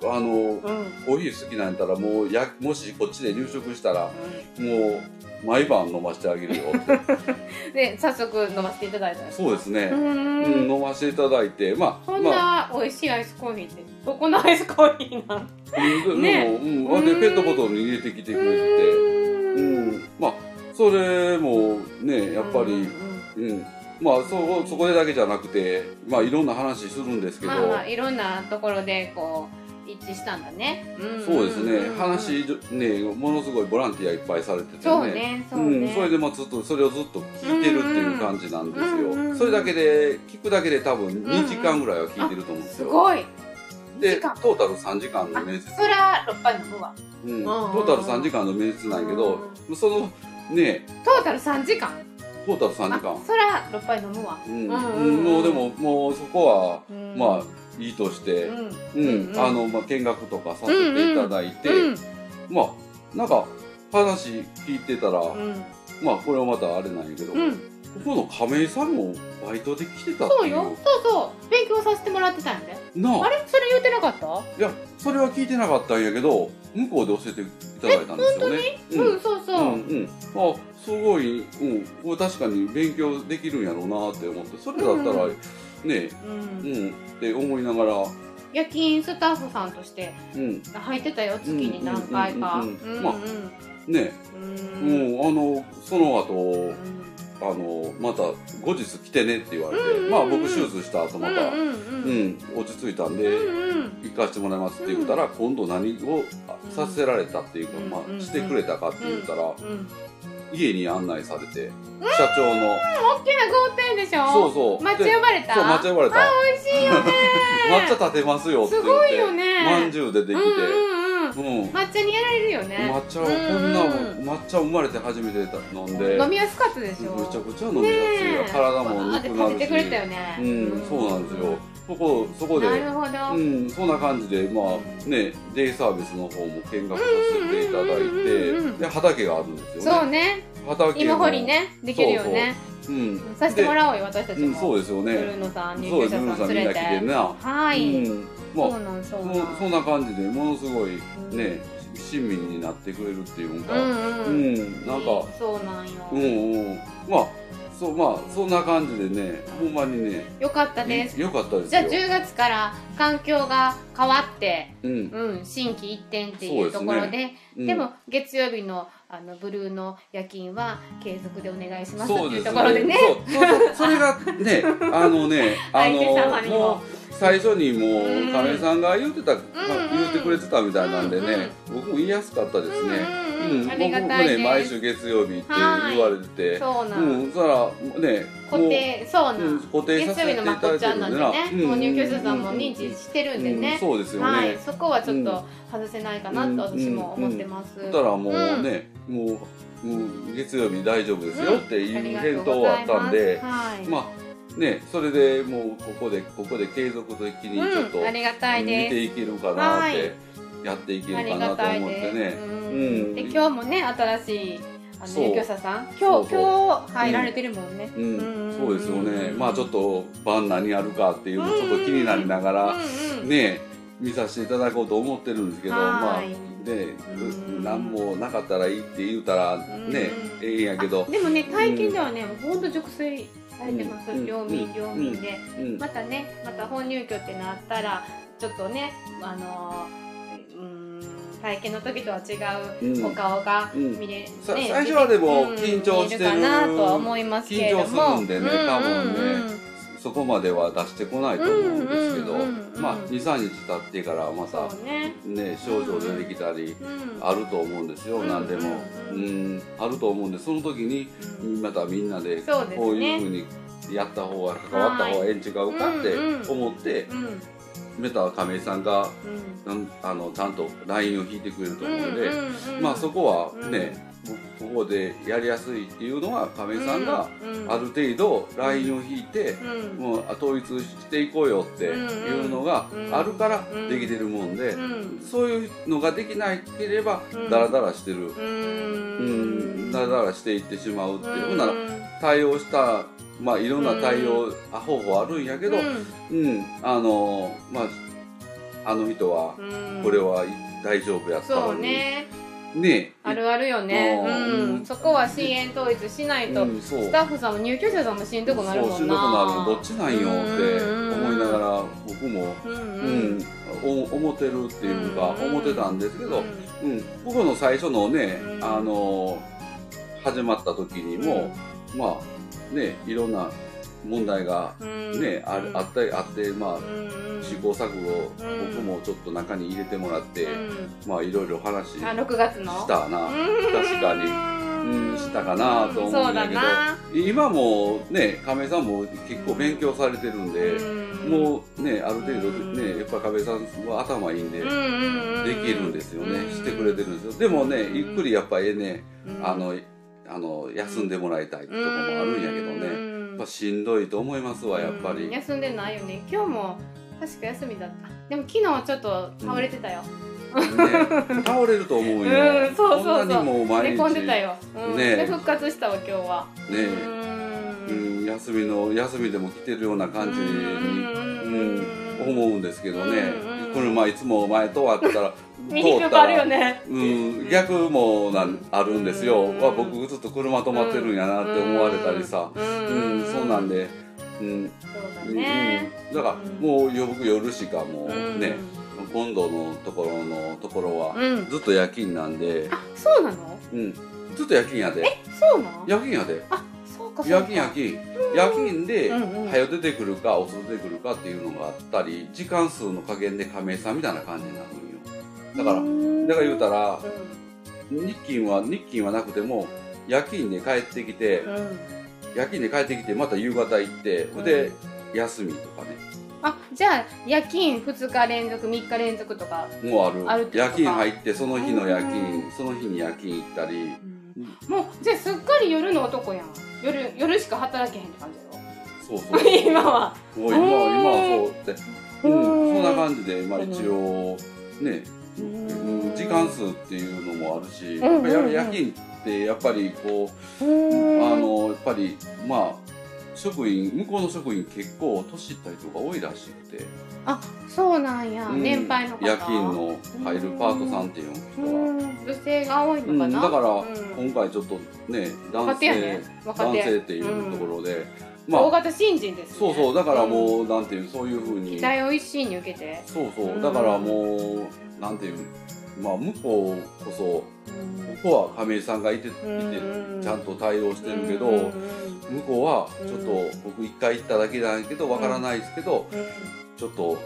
[0.03, 0.59] あのうん。
[1.05, 4.09] コーヒー好きなんやったらもうやもしこっちで入職したら
[4.57, 5.01] もう
[5.45, 6.99] 毎晩飲ませてあげるよ」って。
[7.73, 10.67] で 早速飲ませていただいたそうですね、ううん。
[10.67, 12.73] ん飲ませていただいてまあこんまあ。
[12.73, 16.21] な美味しいアイスコーヒーってどこのアイスコーヒーなん？
[16.21, 16.49] ねで
[16.87, 17.19] も、うん、でうん。
[17.19, 18.57] ペットボトルに入れてきてくれて。
[18.57, 20.33] て、うん、まあ
[20.75, 22.89] それもねやっぱり、
[23.37, 23.65] うん
[24.01, 29.47] まあそそこでだけじゃなくてまあいろんな話するんですけど、まあまあいろんなところでこ
[29.87, 34.83] う一致したんだね、んそうですね、ん話ねものすごいボランティアいっぱいされててね。
[34.83, 39.37] そうねそうね、うん、それでもずっとそれをずっと聞いてるっていう感じなんですよ、うんうんうん。
[39.37, 43.25] それだけで聞くだけで多分2時間ぐらいは聞いてると思うんですよ、すごい。
[44.01, 45.73] でトータル3時間の面接。
[45.73, 49.39] そりゃ6杯飲むわうん、うんトータル3時間の面接なんやけど、
[49.73, 50.11] その
[50.51, 51.91] ねトータル3時間。
[52.45, 53.13] トータル3時間。
[53.13, 54.37] あそりゃ6杯飲むわ。
[54.47, 54.67] うん。
[55.23, 57.15] もうでももうそこは、うん。
[57.17, 57.43] まあ
[57.81, 59.33] いいとして、ううん。
[59.33, 61.95] んあのまあ、見学とかさせていただいて、うん
[62.49, 63.45] まあなんか
[63.91, 65.63] 話聞いてたら、うん。
[66.03, 67.51] まあこれはまたあれなんやけど、うん。
[67.55, 67.59] こ
[68.03, 70.39] この亀井さんもバイトで来てたっていう。
[70.39, 70.75] そうよ。
[70.83, 71.49] そうそう。
[71.49, 72.77] 勉強させてもらってたんで。
[72.95, 73.25] なあ。
[73.25, 73.43] あれ？
[73.47, 74.59] それ言ってなかった？
[74.59, 77.45] いやそれは聞いてなかったんやけど向こうで教えてい
[77.81, 78.57] ただいたんですよね。
[78.91, 79.77] うん、そうそう、う。
[79.77, 84.57] んうん、あすごい、うん、これ確かに勉強できるんやろうなって思って。
[84.57, 85.35] それだったら、うん
[85.87, 86.09] ね。
[86.63, 86.71] うん。
[86.71, 86.89] うん。
[86.89, 87.93] って思いながら、
[88.53, 92.61] 夜勤スタッフさんとしてうん、入ってたよ月に何回か。
[92.61, 93.15] うんうんうんうんうんまあ
[93.87, 96.73] ね、ううんん、あのその後
[97.41, 98.23] あのまた
[98.63, 100.11] 後日来てねって言われて、うんうんうん。
[100.11, 101.75] まあ僕手術した後また、うんうん
[102.53, 102.59] うん。
[102.61, 103.91] 落ち着いたんで、うんうん。
[104.03, 106.23] 行かしてもらいますって言ったら、今度何を
[106.73, 108.21] させられたっていうか、うんまあ、うん。
[108.21, 109.87] してくれたかって言ったら、うん
[110.53, 111.71] 家に案内されて、
[112.17, 114.31] 社長の、大きな豪邸でしょ？
[114.31, 114.83] そうそう。
[114.83, 115.55] 抹茶呼ばれた？
[115.55, 116.21] そう抹茶呼ばれた。
[116.21, 117.11] あ美味しいよね。
[117.89, 119.65] 抹茶立てますよって言ってすごいよね。
[119.65, 120.94] まんじゅうでできて、うんうん
[121.37, 121.45] うん。
[121.45, 122.91] うん抹茶にやられるよね。
[122.93, 124.29] 抹茶をこんな、うん。
[124.29, 125.39] 抹茶生まれて初めて
[125.73, 126.17] 飲んで。
[126.17, 127.15] 飲みやすかったでしょ。
[127.15, 127.93] めちゃくちゃ飲みや
[128.45, 129.67] すい体もわーってぬくなるし。
[129.67, 130.37] くれたよね。
[130.39, 131.57] うん、そうなんですよ。
[131.87, 133.35] そこそこでなるほど。
[133.35, 137.05] うん、そんな感じで、まあね、デイサービスの方も見学さ
[137.43, 139.99] せていただいて、で畑があるんですよね。
[139.99, 140.43] そうね。
[140.67, 141.43] 畑も芋掘り。
[141.43, 142.55] ねできるよね。
[142.87, 145.21] うん、させてもらおうよ私たちでうん、もそうですよブルね。
[145.21, 147.35] ーノさん入そうです、居者皆さんみんな来てな。
[147.39, 149.57] はい、うん、そうまあ、なんそうそなん。
[149.57, 150.97] そんな感じで、ものすごい
[151.31, 151.59] うんね、
[151.95, 155.05] 親身になってくれるっていうか、うんううん、ん、なんか、
[155.37, 156.77] そうなんよ、うん、うん、
[157.09, 157.27] まあ、
[157.77, 161.19] そう、まあ、そんな感じでね、ほんまにね、よかったです。
[161.19, 161.89] よかったですじゃあよ。
[161.89, 167.67] 10月から環境が変わって、うん、うん、新規一点っていうところでうん。
[167.67, 172.97] でも月曜日のあのブルーの夜勤は継続でお願いしますっていうところでね。
[173.73, 176.59] それがね あのねあ相手様にも。
[176.59, 176.83] の
[177.17, 178.31] 最初にもううん。
[178.31, 182.99] 亀井さんが言ってた、ん言ってくれてたみたいなんでね、うん僕も言いやすかったですね、
[183.49, 184.37] うん僕たいです。
[184.37, 185.45] もね毎週月曜日って
[185.89, 187.23] 言われてて、そうな、うん。
[187.23, 193.79] ん、そしたらね固定そうなん、固定さ月曜日のせていただまこちゃんいてるんでなもう入居者さんも認知してるんでね、うん。
[193.79, 197.75] そうですよね、はい、そこはちょっと外せないかなと私も思ってます。
[197.75, 199.39] そしたらもうね、も
[199.83, 204.09] うもう月曜日大丈夫ですよっていう返答はあったんで、はい、ま
[204.55, 209.93] あねそれでもうここでここで継続的にちょっと、うん、ありがたい見でていけるかなっはい。
[209.93, 210.25] て
[210.63, 212.31] やっていけるかなと思ってね。
[213.13, 214.59] で今日もね新しい
[214.97, 215.23] あのそう。
[215.25, 215.87] 入居者さん？
[215.99, 217.87] 今日今日入られてるもんね。
[218.57, 219.31] そうですよね。
[219.37, 222.75] まあちょっと晩何やるかっていうのちょっと気になりながうんら
[223.21, 223.29] うん。
[223.29, 223.61] ね
[223.99, 226.95] 見させていただこうと思ってるんですけど、まあはいね
[227.47, 227.63] うん。
[227.63, 229.93] 何もなかったらいいって言うたらねうん。
[229.93, 231.05] ええんやけど。
[231.07, 234.25] あ、でもね体験ではね、もうほんと熟睡されてます、うん。
[234.25, 235.39] 両民両民で。
[235.59, 235.77] うん。
[235.77, 238.03] またねまた本入居ってなったら
[238.39, 241.01] ちょっとねあのーうん
[241.41, 242.33] 体験の時とは違
[242.81, 243.03] うん。
[243.03, 243.99] うお顔がうん。
[243.99, 246.25] 見れ、ねさ最初はでもうん緊張してる。
[246.25, 247.83] 見えかなとは思いますけれども。
[247.85, 249.19] 緊張するんでね多分ね。
[249.19, 249.64] うんうんうん
[250.05, 252.37] そこまでは出してこないと思うんですけど、
[252.79, 258.69] まあ23日経ってからまたね、ね症状出てきたりうん、あると思うんですよ、うん何でも、
[259.11, 259.57] ううん。
[259.57, 261.07] んあると思うんでその時に
[261.43, 262.43] うんまたみんなで
[262.75, 263.45] こういうふうに
[263.91, 267.07] やった方が関わった方がええん違うかって思って、
[267.97, 269.09] メタ亀井さんが
[269.65, 269.87] うん。
[270.03, 272.31] あのちゃんとラインを引いてくれると思うので、
[272.79, 274.04] まあそこはね、
[274.59, 279.97] ここでやりやすいっていうのは亀井さんがうんある程度ラインを引いて、うん。
[279.97, 285.19] もう統一していこうよっていうのがあるからできてるもんで、うん。
[285.19, 287.49] そういうのができなければうん。
[287.49, 289.89] ダラダラしてる、ううん。
[289.89, 292.01] んダラダラしていってしまうっていう、うん。
[292.21, 293.05] 対応した
[293.41, 296.65] まあいろんな対応、あ方法あるんやけど、うん。
[296.81, 300.03] あのまああの人はうん。
[300.03, 300.45] これは
[300.83, 301.97] 大丈夫やったのに、
[302.75, 302.89] ね。
[302.89, 304.21] ねあるあるよね。
[304.23, 304.81] ううん。
[304.81, 306.65] んそこは支援統一しないと。
[306.81, 308.97] スタッフさんも入居者さんもしんどくなるもんな。
[308.97, 310.83] しんどくなるのどっちなんよって
[311.15, 313.39] 思いながら僕も、うん
[313.83, 316.43] 思ってるっていうかうん思ってたんですけど、
[316.83, 319.37] うんうん、僕の最初のね、うんあの
[320.23, 321.55] 始まった時にも、
[321.95, 323.51] まあねいろんな
[324.05, 325.21] 問題がうん。
[325.21, 328.31] ね、あるあってあってまあうん試行錯誤
[328.73, 330.89] 僕もちょっと中に入れてもらって、うん。
[331.07, 332.71] まあいろいろ話しあ6月の？
[332.79, 333.29] したな、
[333.71, 334.23] 確かに、
[334.89, 336.61] うん、したかなと思そううんだだけど。
[336.61, 336.97] な。
[337.13, 341.31] 今もね亀井さんも結構勉強されてるんで、うん。
[341.31, 346.51] もうねある程度うんねやっぱ亀井さんは頭いいんで、うんうんうんできるんですよね、うん。
[346.51, 347.39] してくれてるんですよ。
[347.39, 347.95] でもねうん。
[347.95, 349.47] ゆっくりやっぱりねうん。
[349.47, 349.75] あの
[350.27, 356.23] あの休んでもらいたいとこもあるんやけどね、っぱしんどいと思いますわやっぱり、うん休んでないよね。
[356.31, 356.77] 今日も
[357.19, 358.09] 確か休みだった。
[358.29, 360.07] でも昨日ちょっと倒れてたよ、ね、
[361.45, 363.43] 倒れると思うよ、 うんそうそうそう。
[363.83, 364.97] 寝日込んでたよ、うん。
[364.97, 365.15] ね。
[365.15, 366.47] で復活したわ今日は。
[366.69, 366.87] ね。
[367.87, 370.49] ううんん、休みの休みでも来てるような感じに、う
[371.81, 375.33] ん思うんですけどね、うんうん車いつも前通ってたら
[375.69, 376.81] 見にくくあるよね。
[376.89, 383.25] うん、逆もなんあるんですよ、わ僕ずっと車止まってるんやなって思われたりさ、うん。
[383.25, 383.87] そうなんで、
[384.41, 384.71] うん。
[384.79, 386.35] そうだね、うん、だから
[386.67, 388.57] もうよ僕夜しかもうね、
[389.13, 391.15] 今度のところのところは
[391.49, 393.57] ずっと夜勤なんで、あそうなの？
[393.73, 393.93] うん。
[394.35, 395.01] ずっと夜勤やで。
[395.03, 395.83] えそうなの？
[395.87, 396.43] 夜勤やで。
[396.49, 396.61] あ
[397.15, 397.23] か。
[397.23, 399.49] そうか夜勤夜勤夜勤でうんうん。
[399.49, 404.75] 早出てくるか遅出てくるかっていうのがあったり時間数の加減で加盟さんみたいな感じになるんよ。
[405.57, 406.27] だからうん。
[406.27, 406.99] だから言うたら
[407.91, 409.67] う日勤は日勤はなくても
[410.07, 411.79] 夜勤で帰ってきて、んうん。
[412.35, 414.43] 夜勤で帰ってきてまた夕方行って、うん。
[414.43, 414.71] で
[415.13, 415.97] 休みとかね。
[416.41, 420.29] あじゃあ夜勤2日連続3日連続とか、もうある。
[420.29, 420.79] あるってことか。
[420.81, 422.51] 夜勤入ってその日の夜勤うん。
[422.51, 423.95] その日に夜勤行ったり、
[424.67, 426.45] もうじゃあすっかり夜の男やん
[426.85, 428.61] 夜夜しか働けへんって感じや
[429.07, 429.43] そうそう。
[429.43, 430.15] ろ 今は。
[430.37, 431.75] もう今は今はそうって、
[432.23, 432.31] うん、
[432.67, 434.37] うんそんな感じで、まあ、一応
[434.81, 435.03] ね、
[435.39, 436.11] ううん。
[436.13, 440.29] ん時間数っていうのもあるし、んやっぱ夜勤ってやっぱりこ
[440.61, 440.67] う、う
[441.19, 441.33] ん。
[441.33, 442.17] あのやっぱり
[442.47, 442.94] まあ
[443.35, 446.85] 職員向こうの職員結構年いった人が多いらしくて、
[447.25, 448.63] あそうなんや、うん。
[448.63, 449.27] 年配の方。
[449.27, 451.67] 夜勤の入るパートさんっていう人は。
[451.67, 452.25] うん。
[452.25, 453.83] 女性が多いのうん、かな、だからう
[454.23, 454.29] ん。
[454.29, 458.05] 今回ちょっとね男性、ね若男手性っていうところで、
[458.47, 458.71] 大まあ。
[458.71, 459.55] 型新人ですね。
[459.59, 459.93] そうそう。
[459.93, 461.77] だからもう、なんていうそういうふうに。
[461.77, 463.45] 期待を一身に受けて、そうそう。
[463.47, 463.61] うん。
[463.61, 464.69] だからも
[464.99, 465.39] うなんていう
[466.01, 467.43] まあ向こうこそこ
[468.23, 471.71] こは亀井さんがいていてうんちゃんと対応してるけど、
[472.29, 476.25] 向こうはちょっと僕一回行っただけなんやけどわからないですけど、うん。
[476.77, 477.17] ちょっと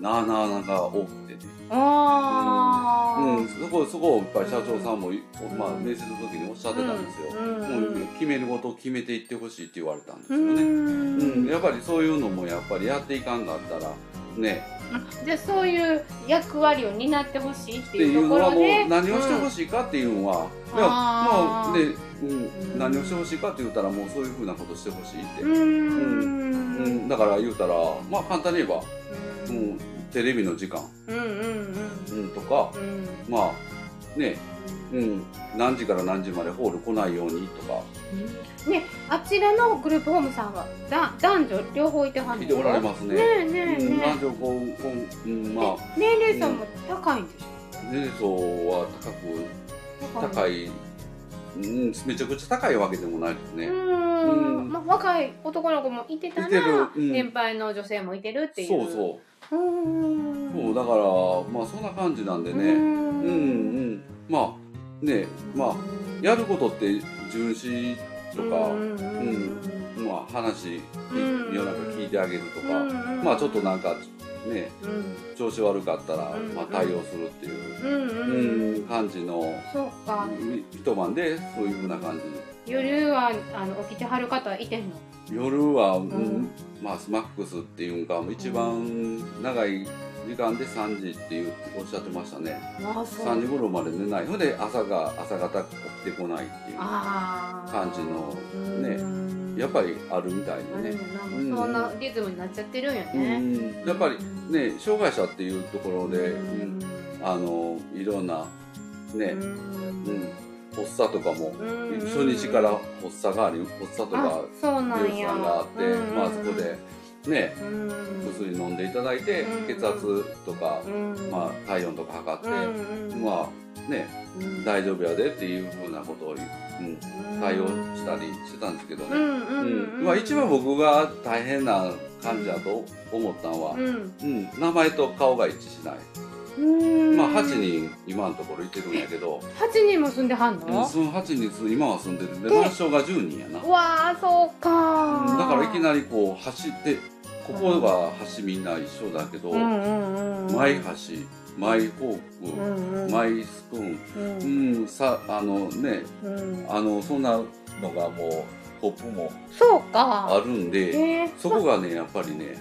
[0.00, 1.28] なあなあが多くて。
[1.28, 5.10] ね、うん、そこそこをやっぱり社長さんも、
[5.58, 10.66] まあ、面接の時におっしゃってたんですよ、もう決めることを決めていってほしいって言われたんですうよね、ん。
[10.66, 11.46] うん。
[11.46, 13.92] やっぱりそういうのもやっぱりやっていかんかったら
[14.38, 14.77] ねあ
[15.24, 18.86] じゃあそういう役割を担ってほしいっってていいうところで。
[18.86, 21.72] 何をしてほししいかっていうのは、いやあー。
[21.72, 22.28] まあね、うん。
[22.72, 22.78] うん。
[22.78, 27.04] 何をしてほしいかって言ったらもうそういうふうなことしてほしいって、ううん。
[27.06, 27.08] ん。
[27.08, 27.74] だから言うたら
[28.10, 28.82] まあ簡単に言えば、う
[29.48, 29.78] うんん、
[30.12, 32.22] テレビの時間、うんうん。
[32.22, 33.08] うん、とかうん。
[33.28, 33.52] ま
[34.16, 34.36] あね、
[34.92, 35.22] うん、
[35.56, 37.82] 何時から何時までホール来ないようにとか。
[38.68, 42.42] ねあちらのグループホームさんはだ男女両方いてはんの？
[42.42, 43.14] 聞いておられますね。
[43.14, 44.88] ねえねえうん、ね男女こうこ
[45.26, 47.44] う、うん、まあえ年齢層も高いんでし
[47.90, 50.70] 年齢層は高ょく高い、う
[51.58, 53.66] ん、めちゃくちゃ高いわけでもないですね。
[53.66, 54.58] うん。
[54.58, 54.72] うん。
[54.72, 56.86] まあ、若い男の子もいてたらいてる。
[56.96, 57.12] うん。
[57.12, 58.68] 年配の女性もいてるっていう。
[58.68, 59.20] そうそ
[59.52, 59.56] う。
[59.56, 60.52] うん。
[60.52, 60.96] そうだから
[61.50, 64.02] まあそんな感じなんでうねうんうん。
[64.28, 64.67] まあ
[65.00, 65.76] ねまあ
[66.22, 67.00] やることって
[67.32, 67.96] 巡視
[68.34, 69.58] とか、うん
[69.96, 70.80] まあ話
[71.12, 71.54] うん。
[71.54, 73.94] 夜中聞いてあげるとか、うんまあちょっとなんか
[74.48, 75.36] ねうん。
[75.36, 78.14] 調子悪かったら、うんまあ、対応するっていう、うんう
[78.72, 78.82] んうん。
[78.84, 80.28] 感じのそうか。
[80.70, 82.18] 一晩でそういうふうな感
[82.66, 82.72] じ。
[82.72, 84.96] 夜はあの起きてはる方いてんの？
[85.30, 86.48] 夜は、うんん
[86.82, 89.84] まあスマックスっていうんか一番長い
[90.28, 92.60] 時間で3時っていうおっしゃってましたね。
[92.84, 93.26] あそう。
[93.26, 94.26] 3時頃まで寝ない。
[94.26, 98.34] ので朝が朝方起きてこないっていう感じの
[98.88, 99.56] ねうん。
[99.56, 100.96] やっぱりあるみたいうんでね、
[101.56, 104.16] そんなリズムになっちゃってるんやうね、ん、やっぱり
[104.52, 106.82] ね障害者っていうところで、ううんん。
[107.24, 108.46] あのいろんな
[109.14, 109.42] ね、うん。
[109.42, 110.28] うん、
[110.78, 112.70] 発作とかもうん初日から
[113.02, 114.80] 発作があり発作とあか病
[115.22, 117.88] さんがあって、うんまあそこでねうん。
[118.32, 119.66] 薬飲んでいただいて、うん。
[119.66, 121.30] 血圧とか、うん。
[121.30, 123.50] まあ、体温とか測って、うんま
[123.86, 124.08] あね
[124.40, 124.64] うん。
[124.64, 134.12] 大丈夫やでっていうふうなことを、うん、対応したりしてたんですけどね、うんうんうんまあ、一番僕が大変な感じだと思ったのは、うん。
[134.22, 136.37] うん名前と顔が一致しない、うん
[137.16, 141.68] まあ8人今のところいてるんやけど、八人も住んではんの、うんその8人す。
[141.68, 146.96] 今は住んでるでで満床が10人やな、うわあそうか、うんだからいきなりこう走って
[147.46, 151.26] ここが橋みんな一緒だけど、うんうんうんマイ箸
[151.58, 153.10] マイフォーク、うんうん。
[153.10, 154.76] マイスプーンうん。
[154.76, 156.66] うんさあのねうん。
[156.68, 157.44] あのそんなの
[157.94, 158.44] がもう
[158.80, 160.36] コップもそうか。
[160.36, 161.30] あるんでえー。
[161.38, 162.56] そこがねやっぱりね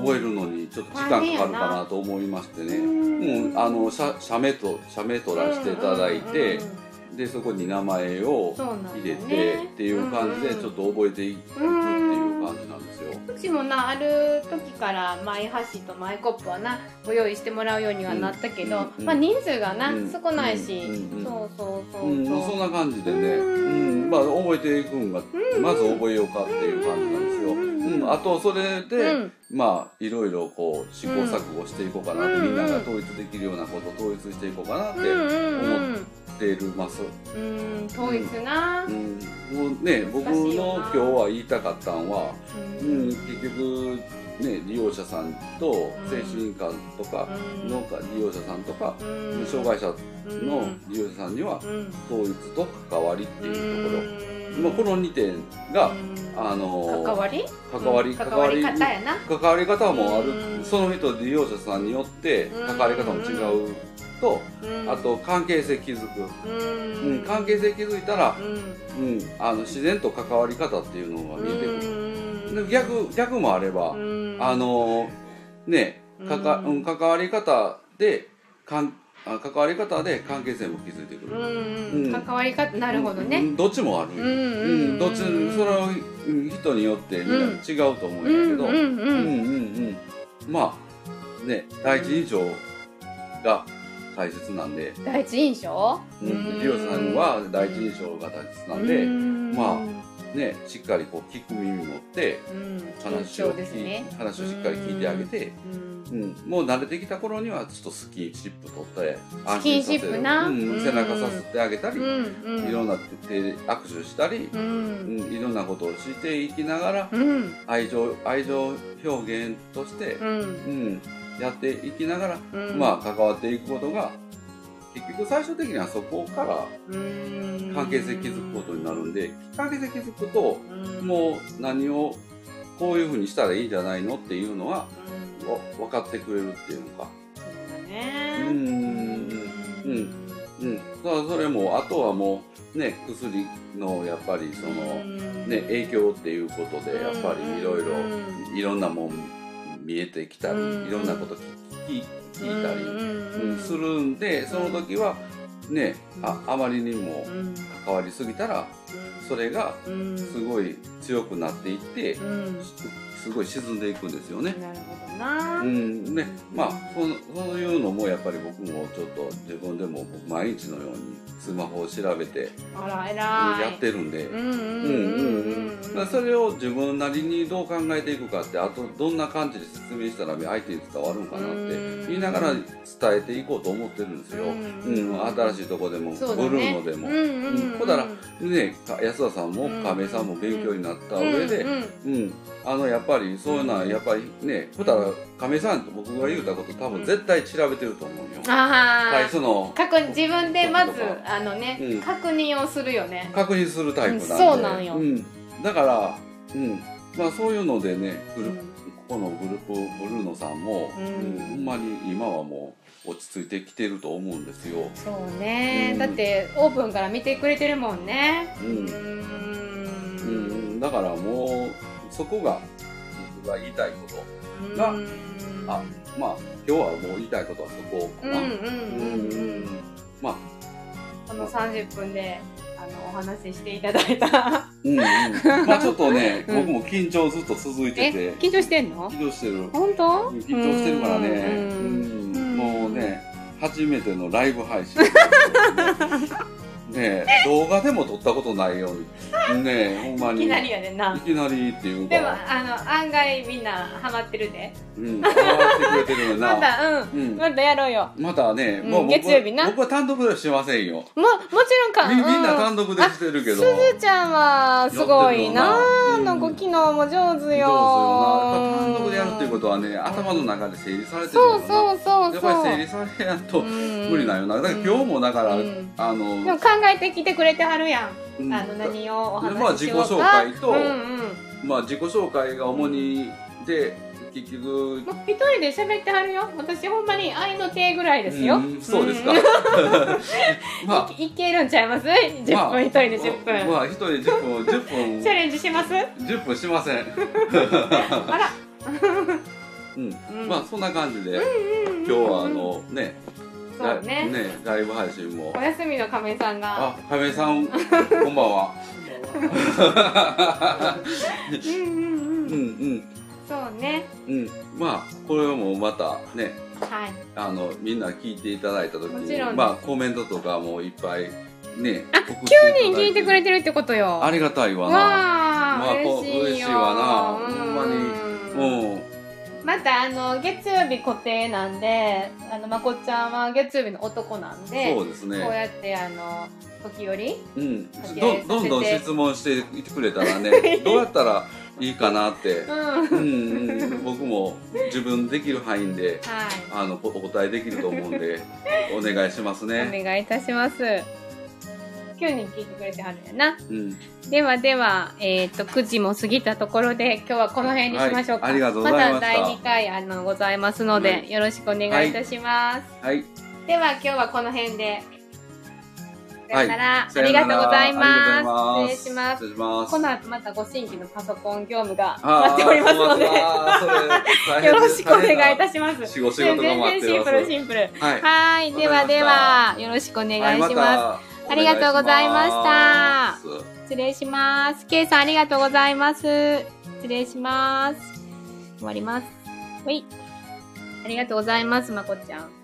[0.00, 2.76] 覚えるのにちょっと時間かかるかなと思いましてね。
[2.76, 3.58] うん。
[3.58, 6.82] あの写写メと写メ取らせていただいてうんうんうん
[7.16, 9.20] でそこに名前を入れね。
[9.28, 13.20] てっていう感じでちょっと覚えていくっていう感じなんですよ。
[13.28, 24.04] うちもなある時からマイ箸とマイコップはなご用意してもらうようにはなったけど、うんうんまあ人数がな、うん少ないし、うんうんそうそうそうそう、うん、そんな感じでね、うん。
[24.04, 25.22] うんまあ、覚えていくんが、
[25.60, 27.71] まず覚えようかっていう感じなんですよ。
[27.82, 28.10] うん。
[28.10, 29.32] あとそれで、うん。
[29.50, 32.42] まあいろいろこう試行錯誤していこうかなって、うん。
[32.46, 35.24] みんなが統一できるようなことを統一していこうかなって思
[35.96, 35.98] っ
[36.38, 37.02] ています。
[37.34, 38.84] うん統一な。
[38.84, 39.18] うん、
[39.72, 42.32] もうね僕の今日は言いたかったんは、
[42.80, 44.00] ううん、結局
[44.40, 45.72] ね利用者さんとん。
[46.08, 47.28] 精神科とか
[47.64, 47.70] うん。
[47.70, 47.82] の
[48.14, 49.04] 利用者さんとか、う
[49.42, 49.46] ん。
[49.46, 49.94] 障害者
[50.26, 50.48] うん。
[50.48, 51.92] の利用者さんにはうん。
[52.10, 54.02] 統一と関わりっていうところ、
[54.36, 55.34] うんまあ、この2点
[55.72, 56.12] が、うん。
[56.34, 57.44] あの関わり？
[57.70, 58.16] 関わりうん。
[58.16, 59.16] 関わり方やな。
[59.28, 60.64] 関わり方もある、うん。
[60.64, 63.74] その人利用者さんによって関わり方も違う
[64.20, 64.90] と、うん。
[64.90, 67.22] あと関係性築く、ううん。
[67.22, 69.14] ん関係性築いたら、うん。
[69.14, 74.38] うん、あの自然と関わり方っていうのが見えてくる、逆逆もあれば、うん。
[74.40, 75.10] あの
[75.66, 78.28] ねかか、関わり方で
[78.64, 82.12] かんあ関わり方で関係性も築いてくる、うんうん。
[82.12, 83.56] 関わり方なるほどうねん。
[83.56, 85.30] どっちもある、うんうんどっちそれ
[85.70, 85.88] は
[86.26, 88.76] うん人によって違うと思うんやけど、うんうんうん。
[88.76, 89.96] うんうん
[90.46, 90.74] うんま
[91.44, 92.40] あね第一印象
[93.44, 93.64] が
[94.16, 95.98] 大切なんで、第一印象？
[96.20, 99.06] うん、リオさんは第一印象が大切なんで、
[99.56, 99.78] まあ
[100.34, 102.40] ねしっかりこう聞く耳持って
[103.02, 104.04] 話を緊張です聞いね。
[104.18, 109.18] 話をしっかり聞いてあげて、うんうん、もう慣れてきた頃にはちょっとスキンシップ取って
[109.58, 110.46] スキンシップな？
[110.46, 110.80] うんうん。
[110.80, 112.68] 背中さすってあげたり、うんうん。
[112.68, 117.54] いろんな手で握手したり、ううんんいろんなことをしていきながらうん。
[117.66, 120.28] 愛情愛情表現として、うん。
[120.28, 121.00] うん、
[121.40, 122.78] やっていきながら、うん。
[122.78, 124.10] まあ関わっていくことが
[124.94, 127.72] 結局最終的にはそこからうん。
[127.74, 131.06] 関係性築くことになるんで関係性築くとうん。
[131.06, 132.14] もう何を
[132.78, 134.86] こういうふうにしたらいいんじゃないのっていうのは
[135.78, 137.08] 分かってくれるっていうのか。
[137.36, 137.46] そう
[137.82, 138.44] だね。
[138.48, 139.12] うん
[139.84, 140.22] うん
[140.60, 142.42] うん、だからそれもあとはも
[142.74, 145.04] うね薬のやっぱりその、
[145.46, 149.12] ね、影響っていうことでやっぱりいろいろいろんなもん
[149.84, 150.88] 見えてきたりうん。
[150.88, 151.34] いろんなこと
[151.88, 155.16] 聞き聞いたり、するんでその時は
[155.70, 157.54] ねああまりにもうん。
[157.84, 158.64] 関わりすぎたら
[159.28, 162.64] それがうんすごい強くなっていってうん
[163.22, 164.52] すごい沈んでいくんですよね。
[164.60, 165.60] なるほどな。
[165.60, 166.12] うん。
[166.12, 167.14] ね、まあその
[167.46, 170.96] そういうのもやっぱり僕もちょっと自分でも毎日のように
[171.38, 172.50] スマホを調べて
[173.14, 175.62] やってるんで、うんうんうん
[176.10, 182.62] それを自分なりにどう考えていくかってあとどんな感じで説明したら相手に伝わるんかなって言いながら伝
[183.18, 185.12] えていこうと思ってるんですよ、ううん。
[185.12, 188.06] ん新しいとこでも、ブルーノでも、うんほだら
[188.40, 191.66] ねか安田さんも亀井さんも勉強になった上で、
[192.06, 192.32] うん。
[192.64, 195.06] あのやっぱりそういうのはやっぱりね、ほたら
[195.38, 198.42] 亀井さんと僕が言うたこと多分絶対調べてると思うよ。
[198.48, 200.92] ああ最初の確認自分でまず
[201.24, 202.00] あのね、うん。
[202.00, 203.30] 確認をするよね。
[203.34, 204.94] 確認するタイプなんで、うんそうなんよ。
[204.94, 205.24] ん。
[205.62, 206.18] だから、
[206.54, 206.82] うん、
[207.16, 208.56] まあそういうのでね、グルうん。
[208.56, 208.62] こ
[209.08, 209.78] このグループブ
[210.14, 211.06] ルーノさんも、うん。
[211.06, 214.88] うんほんまに今はもう落ち着いてきてると思うんですよ。
[214.94, 215.98] そうね、うん。
[215.98, 218.54] だってオープンから見てくれてるもんね。
[218.60, 218.76] うん。
[218.76, 218.90] う
[220.22, 220.76] うん。
[220.76, 221.70] ん、だからもう
[222.12, 222.60] そこが
[223.42, 224.76] 僕が言いたいこと。
[224.76, 225.06] がうん。
[225.68, 225.82] あ
[226.18, 228.40] まあ今日はもう言いたいことはそこかな。
[230.20, 230.36] まあ。
[231.28, 232.40] この30分で
[232.76, 234.68] あのお話ししていただいた。
[234.84, 234.96] うんうん、
[235.66, 236.56] まあちょっとね、うん。
[236.56, 239.10] 僕も緊張ずっと続いてえて、緊張してんの？
[239.10, 239.68] 緊張してる。
[239.72, 240.30] 本当？
[240.30, 241.72] 緊張してるからね、
[242.56, 243.22] もうね、
[243.60, 245.02] 初めてのライブ配信。
[245.02, 245.10] ね
[247.44, 249.64] 動画でも撮ったことないように。
[249.64, 250.40] ねほんまに。
[250.40, 252.16] いきなりやでないきなりっていうか。
[252.16, 256.54] でもあの案外みんなハマってるでうん、変わってくれてるよな。
[256.54, 257.36] またうんうん。
[257.36, 260.94] またやろうよまたね、うんもう僕は月曜日な僕は単独ではしませんよ。
[260.94, 263.56] ももちろんかみみんなう単独でしてるけど。
[263.56, 268.42] すずちゃんはすごいなやってるよななんか昨日も上手よ上手よな。
[268.42, 271.32] やっぱ単独でやるっていうことはね、頭の中で整理されてる。
[271.32, 274.56] そうそうそうやそうっぱり整理されやんと無無理なんよな。
[274.56, 278.52] だから今日もだから、うんあの、でも考えてきてくれてはるやん、うん。
[278.52, 281.68] あの何をおまあ話ししようか、自己紹介とうんうん。
[281.68, 283.30] まあ自己紹介が主に
[283.66, 283.96] で
[284.34, 285.02] 結局。
[285.26, 286.48] 一人で喋ってはるよ。
[286.56, 289.32] 私ほんまに愛の手ぐらいですよ、うんそうですか。
[289.32, 289.36] ん。
[290.86, 295.22] まいいけるんちゃいます？10分一人で10分、まあ一人で10分10分。
[295.22, 296.96] チャレンジします？10分しません。
[296.98, 298.50] あら、
[299.96, 300.16] うん。
[300.30, 300.48] うん。
[300.48, 302.04] まあそんな感じでうんうん。
[302.04, 303.14] 今日はあのね
[303.82, 304.28] そうね。
[304.30, 305.52] ねライブ配信も。
[305.56, 306.88] お休みの亀井さんが。
[306.88, 307.72] あ亀井さん こ
[308.30, 308.74] んばんは。
[309.34, 309.46] うんう
[311.60, 312.54] んううんんう
[312.94, 313.02] ん。
[313.48, 314.06] そうね。
[314.28, 314.50] うん。
[314.78, 317.12] まあこれもまたねはい。
[317.36, 321.30] あのみんな聞いていただいた時にまあコメントとかもいっぱい
[321.76, 324.24] ねあ送っていただ9人聞いてくれてるってことよ。
[324.24, 324.96] ありがたいわな。
[324.96, 325.02] わ
[325.74, 326.91] あ、まあ嬉しいわ
[329.90, 335.40] あの月曜日固定なんであのまこちゃんは月曜日の男なんでそうですね。
[335.40, 336.48] こうやってあの
[336.82, 337.90] 時折うん。
[337.92, 337.98] ど
[338.46, 341.46] どんどん質問していてくれたらね どうやったら
[341.80, 344.56] いいかなって、うんうんうん、僕も
[344.86, 346.84] 自分できる範囲ではい。
[346.84, 348.40] あのお答えできると思うんで
[348.96, 349.90] お願いしますね。
[350.00, 351.21] お願いいたします
[352.22, 353.96] 9人聞いてくれてはるんやなうん、
[354.30, 358.46] ではでは、えっ、と、9時も過ぎたところで、今日はこの辺にしましょうか。
[358.46, 362.82] はいありがとうございましたた第2回、あの、ございますので、はいよろしくお願いいたします。
[363.04, 363.24] はい、
[363.66, 365.02] では、今日はこの辺で。
[366.52, 368.92] さはいよなら、さよならありがとうございます。
[368.92, 369.44] 失礼します。
[369.44, 369.90] 失礼します。
[369.90, 373.24] この後またご新規のパソコン業務が待っておりますので、
[374.68, 375.98] よろしくお願いいたしします。
[376.36, 377.80] 全然シンプル、シンプル。
[377.98, 378.20] はい。
[378.20, 378.72] はい。
[378.74, 381.31] ではでは、よろしくお願いします。
[381.48, 383.82] ありがとうございましたす。
[383.84, 384.86] 失礼します。
[384.86, 386.22] ケイさんありがとうございます。
[387.02, 388.00] 失礼します。
[388.78, 389.26] 終わります。
[389.84, 390.04] ほい。
[391.04, 392.61] ありがとうございます、まこちゃん。